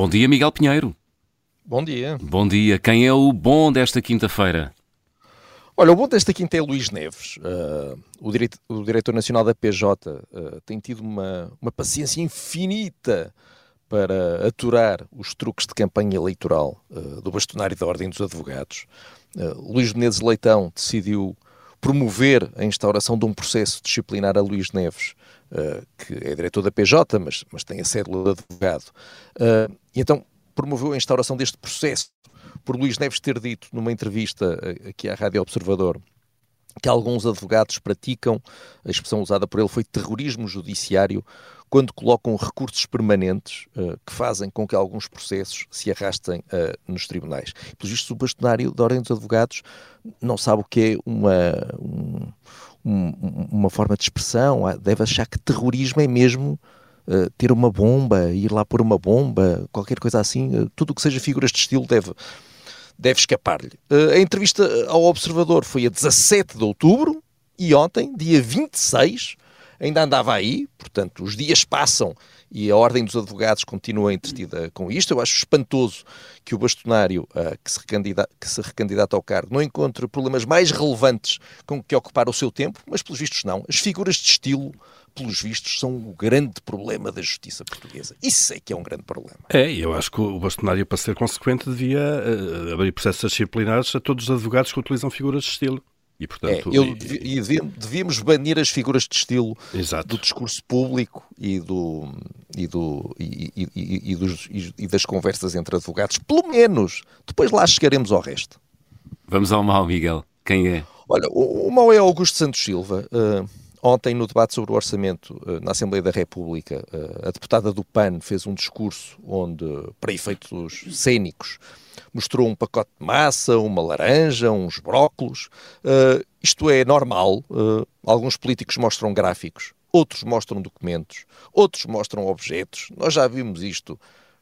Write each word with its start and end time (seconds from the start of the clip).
Bom 0.00 0.08
dia, 0.08 0.26
Miguel 0.26 0.50
Pinheiro. 0.50 0.96
Bom 1.62 1.84
dia. 1.84 2.16
Bom 2.22 2.48
dia. 2.48 2.78
Quem 2.78 3.06
é 3.06 3.12
o 3.12 3.30
bom 3.34 3.70
desta 3.70 4.00
quinta-feira? 4.00 4.72
Olha, 5.76 5.92
o 5.92 5.94
bom 5.94 6.08
desta 6.08 6.32
quinta 6.32 6.56
é 6.56 6.62
Luís 6.62 6.90
Neves. 6.90 7.36
Uh, 7.36 8.02
o, 8.18 8.30
o, 8.76 8.82
diretor 8.82 9.12
nacional 9.12 9.44
da 9.44 9.54
PJ 9.54 10.10
uh, 10.10 10.60
tem 10.64 10.80
tido 10.80 11.00
uma, 11.00 11.52
uma 11.60 11.70
paciência 11.70 12.22
infinita 12.22 13.30
para 13.90 14.48
aturar 14.48 15.06
os 15.14 15.34
truques 15.34 15.66
de 15.66 15.74
campanha 15.74 16.16
eleitoral 16.16 16.82
uh, 16.90 17.20
do 17.20 17.30
bastonário 17.30 17.76
da 17.76 17.84
Ordem 17.84 18.08
dos 18.08 18.22
Advogados. 18.22 18.86
Luís 19.54 19.92
Menezes 19.92 20.22
Leitão 20.22 20.72
decidiu 20.74 21.36
promover 21.80 22.50
a 22.56 22.64
instauração 22.64 23.18
de 23.18 23.24
um 23.24 23.32
processo 23.32 23.80
disciplinar 23.82 24.36
a 24.36 24.40
Luís 24.40 24.72
Neves, 24.72 25.14
que 25.96 26.14
é 26.14 26.34
diretor 26.34 26.62
da 26.62 26.70
PJ, 26.70 27.18
mas, 27.18 27.44
mas 27.50 27.64
tem 27.64 27.80
a 27.80 27.84
cédula 27.84 28.34
de 28.34 28.40
advogado. 28.40 28.84
e 29.94 30.00
então 30.00 30.24
promoveu 30.54 30.92
a 30.92 30.96
instauração 30.96 31.36
deste 31.36 31.56
processo 31.56 32.10
por 32.64 32.76
Luís 32.76 32.98
Neves 32.98 33.20
ter 33.20 33.38
dito 33.38 33.68
numa 33.72 33.92
entrevista 33.92 34.58
eh, 34.62 34.90
aqui 34.90 35.08
à 35.08 35.14
Rádio 35.14 35.40
Observador 35.40 36.00
que 36.82 36.88
alguns 36.88 37.26
advogados 37.26 37.78
praticam, 37.78 38.40
a 38.84 38.90
expressão 38.90 39.20
usada 39.20 39.46
por 39.46 39.60
ele 39.60 39.68
foi 39.68 39.84
terrorismo 39.84 40.46
judiciário, 40.46 41.24
quando 41.70 41.92
colocam 41.92 42.34
recursos 42.34 42.84
permanentes 42.84 43.66
uh, 43.76 43.96
que 44.04 44.12
fazem 44.12 44.50
com 44.50 44.66
que 44.66 44.74
alguns 44.74 45.06
processos 45.06 45.66
se 45.70 45.90
arrastem 45.90 46.40
uh, 46.40 46.76
nos 46.86 47.06
tribunais. 47.06 47.52
Pelo 47.78 47.90
visto, 47.90 48.10
o 48.10 48.16
bastonário 48.16 48.72
da 48.72 48.82
Ordem 48.82 49.00
dos 49.00 49.12
Advogados 49.12 49.62
não 50.20 50.36
sabe 50.36 50.62
o 50.62 50.64
que 50.64 50.80
é 50.80 50.98
uma, 51.06 51.52
um, 51.78 52.32
um, 52.84 53.48
uma 53.52 53.70
forma 53.70 53.96
de 53.96 54.02
expressão, 54.02 54.62
deve 54.80 55.04
achar 55.04 55.26
que 55.26 55.38
terrorismo 55.38 56.02
é 56.02 56.08
mesmo 56.08 56.58
Uh, 57.08 57.28
ter 57.36 57.50
uma 57.50 57.72
bomba, 57.72 58.30
ir 58.30 58.52
lá 58.52 58.64
pôr 58.64 58.80
uma 58.80 58.96
bomba, 58.96 59.66
qualquer 59.72 59.98
coisa 59.98 60.20
assim, 60.20 60.54
uh, 60.54 60.70
tudo 60.76 60.90
o 60.90 60.94
que 60.94 61.02
seja 61.02 61.18
figuras 61.18 61.50
de 61.50 61.58
estilo 61.58 61.84
deve, 61.84 62.12
deve 63.00 63.18
escapar-lhe. 63.18 63.72
Uh, 63.90 64.12
a 64.12 64.18
entrevista 64.18 64.62
ao 64.88 65.02
Observador 65.04 65.64
foi 65.64 65.86
a 65.86 65.90
17 65.90 66.58
de 66.58 66.64
outubro 66.64 67.22
e 67.58 67.74
ontem, 67.74 68.14
dia 68.16 68.40
26, 68.40 69.36
ainda 69.80 70.02
andava 70.02 70.34
aí, 70.34 70.68
portanto, 70.78 71.24
os 71.24 71.36
dias 71.36 71.64
passam 71.64 72.14
e 72.52 72.70
a 72.70 72.76
Ordem 72.76 73.04
dos 73.04 73.16
Advogados 73.16 73.64
continua 73.64 74.12
entretida 74.12 74.70
com 74.72 74.90
isto. 74.90 75.14
Eu 75.14 75.20
acho 75.20 75.38
espantoso 75.38 76.04
que 76.44 76.54
o 76.54 76.58
bastonário 76.58 77.26
uh, 77.30 77.56
que, 77.64 77.70
se 77.70 77.80
que 78.40 78.48
se 78.48 78.60
recandidata 78.60 79.16
ao 79.16 79.22
cargo 79.22 79.54
não 79.54 79.62
encontre 79.62 80.06
problemas 80.06 80.44
mais 80.44 80.70
relevantes 80.70 81.38
com 81.66 81.82
que 81.82 81.94
ocupar 81.94 82.28
o 82.28 82.32
seu 82.32 82.50
tempo, 82.50 82.80
mas 82.86 83.02
pelos 83.02 83.20
vistos 83.20 83.44
não. 83.44 83.64
As 83.68 83.76
figuras 83.76 84.16
de 84.16 84.28
estilo 84.28 84.72
pelos 85.14 85.42
vistos, 85.42 85.78
são 85.78 85.96
o 85.96 86.14
grande 86.14 86.60
problema 86.64 87.10
da 87.10 87.20
justiça 87.20 87.64
portuguesa. 87.64 88.16
Isso 88.22 88.52
é 88.54 88.60
que 88.60 88.72
é 88.72 88.76
um 88.76 88.82
grande 88.82 89.02
problema. 89.02 89.40
É, 89.48 89.70
eu 89.70 89.92
acho 89.92 90.10
que 90.10 90.20
o 90.20 90.38
bastonário, 90.38 90.86
para 90.86 90.98
ser 90.98 91.14
consequente, 91.14 91.68
devia 91.68 91.98
uh, 91.98 92.74
abrir 92.74 92.92
processos 92.92 93.32
disciplinares 93.32 93.94
a 93.94 94.00
todos 94.00 94.28
os 94.28 94.30
advogados 94.30 94.72
que 94.72 94.78
utilizam 94.78 95.10
figuras 95.10 95.44
de 95.44 95.50
estilo. 95.50 95.82
E, 96.20 96.26
portanto, 96.26 96.70
é, 96.70 96.76
eu, 96.76 96.84
e, 96.84 97.40
devíamos 97.78 98.20
banir 98.20 98.58
as 98.58 98.68
figuras 98.68 99.04
de 99.04 99.16
estilo 99.16 99.56
exato. 99.72 100.06
do 100.06 100.18
discurso 100.18 100.62
público 100.64 101.24
e, 101.38 101.58
do, 101.58 102.12
e, 102.54 102.66
do, 102.66 103.16
e, 103.18 103.50
e, 103.74 104.12
e, 104.12 104.16
dos, 104.16 104.46
e, 104.78 104.86
das 104.86 105.06
conversas 105.06 105.54
entre 105.54 105.76
advogados, 105.76 106.18
pelo 106.18 106.46
menos. 106.46 107.00
Depois 107.26 107.50
lá 107.50 107.66
chegaremos 107.66 108.12
ao 108.12 108.20
resto. 108.20 108.60
Vamos 109.26 109.50
ao 109.50 109.64
mal, 109.64 109.86
Miguel. 109.86 110.22
Quem 110.44 110.68
é? 110.68 110.84
Olha, 111.08 111.26
o, 111.30 111.68
o 111.68 111.70
mal 111.72 111.90
é 111.90 111.96
Augusto 111.96 112.36
Santos 112.36 112.62
Silva. 112.62 113.08
Uh, 113.10 113.48
Ontem, 113.82 114.14
no 114.14 114.26
debate 114.26 114.54
sobre 114.54 114.72
o 114.72 114.74
orçamento 114.74 115.40
eh, 115.46 115.60
na 115.60 115.70
Assembleia 115.70 116.02
da 116.02 116.10
República, 116.10 116.84
eh, 116.92 117.28
a 117.28 117.30
deputada 117.30 117.72
do 117.72 117.82
PAN 117.82 118.20
fez 118.20 118.46
um 118.46 118.52
discurso 118.52 119.18
onde, 119.26 119.64
para 119.98 120.12
efeitos 120.12 120.84
cênicos, 120.90 121.58
mostrou 122.12 122.46
um 122.46 122.54
pacote 122.54 122.90
de 122.98 123.06
massa, 123.06 123.58
uma 123.58 123.80
laranja, 123.80 124.50
uns 124.50 124.78
brócolos. 124.78 125.48
Uh, 125.84 126.24
isto 126.42 126.68
é 126.68 126.84
normal. 126.84 127.44
Alguns 128.04 128.36
políticos 128.36 128.76
mostram 128.76 129.14
gráficos, 129.14 129.72
outros 129.92 130.24
mostram 130.24 130.60
documentos, 130.60 131.24
outros 131.52 131.86
mostram 131.86 132.26
objetos. 132.26 132.88
Nós 132.96 133.14
já 133.14 133.28
vimos 133.28 133.62
isto 133.62 133.98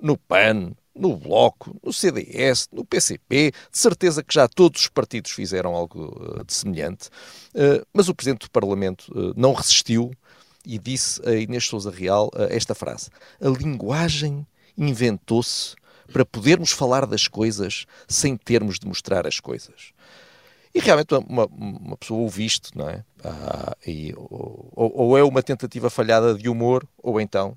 no 0.00 0.16
PAN, 0.16 0.72
no 1.00 1.16
Bloco, 1.16 1.74
no 1.82 1.92
CDS, 1.92 2.68
no 2.70 2.84
PCP, 2.84 3.52
de 3.72 3.78
certeza 3.78 4.22
que 4.22 4.34
já 4.34 4.46
todos 4.46 4.82
os 4.82 4.88
partidos 4.88 5.30
fizeram 5.30 5.74
algo 5.74 6.40
uh, 6.40 6.44
de 6.44 6.52
semelhante, 6.52 7.08
uh, 7.54 7.84
mas 7.92 8.08
o 8.08 8.14
Presidente 8.14 8.42
do 8.42 8.50
Parlamento 8.50 9.10
uh, 9.10 9.32
não 9.34 9.54
resistiu 9.54 10.12
e 10.64 10.78
disse 10.78 11.26
a 11.26 11.34
Inês 11.34 11.64
Souza 11.64 11.90
Real 11.90 12.30
esta 12.50 12.74
frase: 12.74 13.08
A 13.40 13.48
linguagem 13.48 14.46
inventou-se 14.76 15.74
para 16.12 16.24
podermos 16.24 16.70
falar 16.70 17.06
das 17.06 17.26
coisas 17.26 17.86
sem 18.06 18.36
termos 18.36 18.78
de 18.78 18.86
mostrar 18.86 19.26
as 19.26 19.40
coisas. 19.40 19.92
E 20.74 20.80
realmente 20.80 21.14
uma, 21.14 21.46
uma 21.46 21.96
pessoa 21.96 22.20
ouve 22.20 22.44
isto, 22.44 22.76
não 22.76 22.88
é? 22.88 23.02
Ah, 23.24 23.74
e, 23.86 24.12
ou, 24.16 24.70
ou, 24.74 25.18
é 25.18 25.24
uma 25.24 25.42
tentativa 25.42 25.88
falhada 25.88 26.34
de 26.34 26.48
humor, 26.48 26.86
ou 26.98 27.20
então 27.20 27.56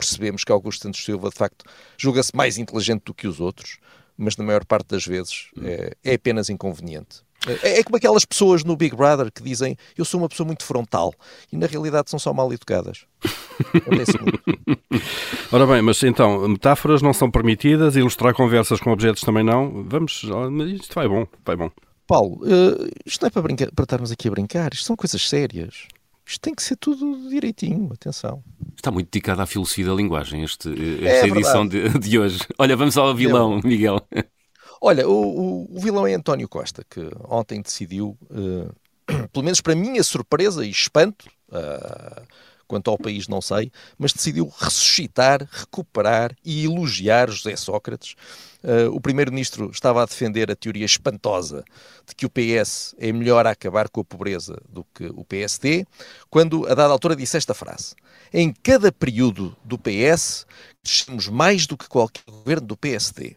percebemos 0.00 0.44
que 0.44 0.52
Augusto 0.52 0.82
Santos 0.82 1.04
Silva, 1.04 1.30
de 1.30 1.36
facto, 1.36 1.64
julga-se 1.96 2.34
mais 2.34 2.58
inteligente 2.58 3.04
do 3.04 3.14
que 3.14 3.28
os 3.28 3.40
outros, 3.40 3.78
mas 4.16 4.36
na 4.36 4.44
maior 4.44 4.64
parte 4.64 4.88
das 4.88 5.06
vezes 5.06 5.50
é, 5.62 5.96
é 6.04 6.14
apenas 6.14 6.50
inconveniente. 6.50 7.22
É, 7.46 7.78
é, 7.78 7.82
como 7.82 7.96
aquelas 7.96 8.26
pessoas 8.26 8.64
no 8.64 8.76
Big 8.76 8.94
Brother 8.94 9.32
que 9.32 9.42
dizem 9.42 9.74
eu 9.96 10.04
sou 10.04 10.20
uma 10.20 10.28
pessoa 10.28 10.46
muito 10.46 10.62
frontal 10.62 11.14
e 11.50 11.56
na 11.56 11.66
realidade 11.66 12.10
são 12.10 12.18
só 12.18 12.34
mal 12.34 12.52
educadas. 12.52 13.06
Ora 15.50 15.66
bem, 15.66 15.80
mas 15.80 16.02
então, 16.02 16.46
metáforas 16.48 17.00
não 17.00 17.14
são 17.14 17.30
permitidas, 17.30 17.96
ilustrar 17.96 18.34
conversas 18.34 18.78
com 18.78 18.90
objetos 18.90 19.22
também 19.22 19.42
não. 19.42 19.84
Vamos, 19.84 20.22
isto 20.74 20.94
vai 20.94 21.08
bom, 21.08 21.24
vai 21.44 21.56
bom. 21.56 21.70
Paulo, 22.06 22.42
uh, 22.42 22.90
isto 23.06 23.22
não 23.22 23.28
é 23.28 23.30
para, 23.30 23.42
brincar, 23.42 23.72
para 23.72 23.84
estarmos 23.84 24.12
aqui 24.12 24.28
a 24.28 24.30
brincar, 24.30 24.74
isto 24.74 24.84
são 24.84 24.96
coisas 24.96 25.26
sérias. 25.26 25.88
Isto 26.26 26.40
tem 26.40 26.54
que 26.54 26.62
ser 26.62 26.76
tudo 26.76 27.26
direitinho, 27.28 27.90
atenção. 27.92 28.42
Está 28.80 28.90
muito 28.90 29.10
dedicado 29.10 29.42
à 29.42 29.46
filosofia 29.46 29.84
da 29.84 29.92
linguagem 29.92 30.42
este, 30.42 30.70
é 30.70 31.16
esta 31.16 31.26
é 31.26 31.28
edição 31.28 31.68
de, 31.68 31.86
de, 31.98 32.18
hoje. 32.18 32.38
Olha, 32.58 32.74
vamos 32.74 32.96
ao 32.96 33.14
vilão, 33.14 33.60
é. 33.62 33.68
Miguel. 33.68 34.00
Olha, 34.80 35.06
o, 35.06 35.12
o, 35.12 35.76
o, 35.76 35.80
vilão 35.80 36.06
é 36.06 36.14
António 36.14 36.48
Costa, 36.48 36.82
que 36.88 37.10
ontem 37.28 37.60
decidiu, 37.60 38.16
uh, 38.30 38.72
pelo 39.30 39.44
menos 39.44 39.60
para 39.60 39.74
minha 39.74 40.02
surpresa 40.02 40.64
e 40.64 40.70
espanto, 40.70 41.28
uh, 41.50 42.22
quanto 42.70 42.88
ao 42.88 42.96
país 42.96 43.26
não 43.26 43.40
sei, 43.40 43.72
mas 43.98 44.12
decidiu 44.12 44.46
ressuscitar, 44.46 45.44
recuperar 45.50 46.36
e 46.44 46.64
elogiar 46.64 47.28
José 47.28 47.56
Sócrates. 47.56 48.14
Uh, 48.62 48.94
o 48.94 49.00
primeiro-ministro 49.00 49.70
estava 49.72 50.04
a 50.04 50.06
defender 50.06 50.52
a 50.52 50.54
teoria 50.54 50.84
espantosa 50.84 51.64
de 52.06 52.14
que 52.14 52.24
o 52.24 52.30
PS 52.30 52.94
é 52.96 53.10
melhor 53.10 53.44
a 53.44 53.50
acabar 53.50 53.88
com 53.88 54.02
a 54.02 54.04
pobreza 54.04 54.56
do 54.68 54.84
que 54.94 55.06
o 55.06 55.24
PSD, 55.24 55.84
quando 56.28 56.64
a 56.66 56.74
dada 56.74 56.92
altura 56.92 57.16
disse 57.16 57.36
esta 57.36 57.54
frase: 57.54 57.96
Em 58.32 58.52
cada 58.62 58.92
período 58.92 59.56
do 59.64 59.76
PS 59.76 60.46
crescemos 60.80 61.26
mais 61.26 61.66
do 61.66 61.76
que 61.76 61.88
qualquer 61.88 62.22
governo 62.24 62.68
do 62.68 62.76
PSD. 62.76 63.34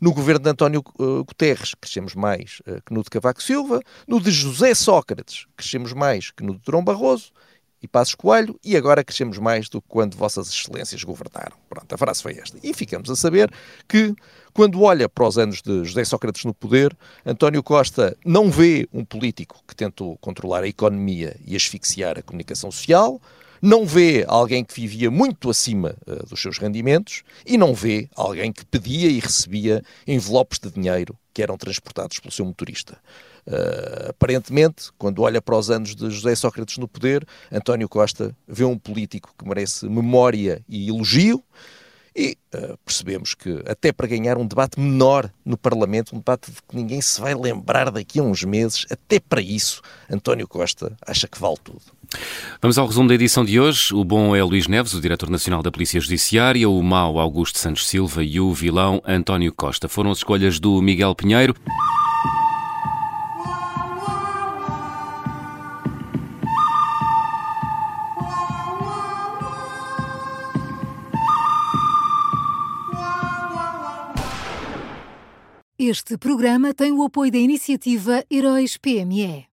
No 0.00 0.14
governo 0.14 0.40
de 0.40 0.50
António 0.50 0.82
uh, 0.98 1.24
Guterres, 1.24 1.74
crescemos 1.78 2.14
mais 2.14 2.60
uh, 2.66 2.80
que 2.86 2.94
no 2.94 3.02
de 3.02 3.10
Cavaco 3.10 3.42
Silva. 3.42 3.80
No 4.08 4.18
de 4.18 4.30
José 4.30 4.74
Sócrates, 4.74 5.46
crescemos 5.56 5.92
mais 5.92 6.30
que 6.30 6.42
no 6.42 6.54
de 6.54 6.60
Durão 6.60 6.82
Barroso 6.82 7.32
e 7.86 7.88
Passos 7.88 8.14
Coelho, 8.14 8.58
e 8.64 8.76
agora 8.76 9.04
crescemos 9.04 9.38
mais 9.38 9.68
do 9.68 9.80
que 9.80 9.88
quando 9.88 10.16
Vossas 10.16 10.48
Excelências 10.48 11.02
governaram. 11.02 11.56
Pronto, 11.68 11.92
a 11.92 11.96
frase 11.96 12.22
foi 12.22 12.32
esta. 12.32 12.58
E 12.62 12.74
ficamos 12.74 13.08
a 13.08 13.16
saber 13.16 13.50
que, 13.88 14.14
quando 14.52 14.82
olha 14.82 15.08
para 15.08 15.26
os 15.26 15.38
anos 15.38 15.62
de 15.62 15.84
José 15.84 16.04
Sócrates 16.04 16.44
no 16.44 16.52
poder, 16.52 16.94
António 17.24 17.62
Costa 17.62 18.16
não 18.24 18.50
vê 18.50 18.88
um 18.92 19.04
político 19.04 19.62
que 19.66 19.74
tentou 19.74 20.18
controlar 20.18 20.64
a 20.64 20.68
economia 20.68 21.36
e 21.46 21.54
asfixiar 21.54 22.18
a 22.18 22.22
comunicação 22.22 22.70
social, 22.70 23.20
não 23.60 23.86
vê 23.86 24.24
alguém 24.28 24.64
que 24.64 24.74
vivia 24.74 25.10
muito 25.10 25.50
acima 25.50 25.96
uh, 26.06 26.26
dos 26.26 26.40
seus 26.40 26.58
rendimentos 26.58 27.22
e 27.44 27.56
não 27.56 27.74
vê 27.74 28.08
alguém 28.14 28.52
que 28.52 28.64
pedia 28.64 29.08
e 29.08 29.20
recebia 29.20 29.82
envelopes 30.06 30.58
de 30.58 30.70
dinheiro 30.70 31.16
que 31.32 31.42
eram 31.42 31.56
transportados 31.56 32.18
pelo 32.18 32.32
seu 32.32 32.44
motorista. 32.44 32.98
Uh, 33.46 34.10
aparentemente, 34.10 34.90
quando 34.98 35.22
olha 35.22 35.40
para 35.40 35.56
os 35.56 35.70
anos 35.70 35.94
de 35.94 36.10
José 36.10 36.34
Sócrates 36.34 36.78
no 36.78 36.88
poder, 36.88 37.26
António 37.52 37.88
Costa 37.88 38.34
vê 38.48 38.64
um 38.64 38.78
político 38.78 39.34
que 39.38 39.46
merece 39.46 39.88
memória 39.88 40.62
e 40.68 40.88
elogio, 40.88 41.44
e 42.16 42.38
uh, 42.54 42.78
percebemos 42.78 43.34
que, 43.34 43.62
até 43.66 43.92
para 43.92 44.06
ganhar 44.06 44.38
um 44.38 44.46
debate 44.46 44.80
menor 44.80 45.30
no 45.44 45.58
Parlamento, 45.58 46.14
um 46.14 46.18
debate 46.18 46.50
de 46.50 46.62
que 46.62 46.74
ninguém 46.74 47.00
se 47.02 47.20
vai 47.20 47.34
lembrar 47.34 47.90
daqui 47.90 48.18
a 48.18 48.22
uns 48.22 48.42
meses, 48.42 48.86
até 48.90 49.20
para 49.20 49.42
isso, 49.42 49.82
António 50.10 50.48
Costa 50.48 50.96
acha 51.06 51.28
que 51.28 51.38
vale 51.38 51.58
tudo. 51.62 51.82
Vamos 52.60 52.78
ao 52.78 52.86
resumo 52.86 53.08
da 53.08 53.14
edição 53.14 53.44
de 53.44 53.60
hoje. 53.60 53.94
O 53.94 54.02
bom 54.02 54.34
é 54.34 54.42
Luís 54.42 54.66
Neves, 54.66 54.94
o 54.94 55.00
diretor 55.00 55.28
nacional 55.28 55.62
da 55.62 55.70
Polícia 55.70 56.00
Judiciária, 56.00 56.68
o 56.68 56.82
mau 56.82 57.18
Augusto 57.18 57.58
Santos 57.58 57.86
Silva 57.86 58.24
e 58.24 58.40
o 58.40 58.52
vilão 58.52 59.02
António 59.06 59.52
Costa. 59.52 59.88
Foram 59.88 60.10
as 60.10 60.18
escolhas 60.18 60.58
do 60.58 60.80
Miguel 60.80 61.14
Pinheiro. 61.14 61.54
Este 75.78 76.16
programa 76.16 76.72
tem 76.72 76.90
o 76.90 77.02
apoio 77.02 77.30
da 77.30 77.38
iniciativa 77.38 78.24
Heróis 78.30 78.78
PME. 78.78 79.44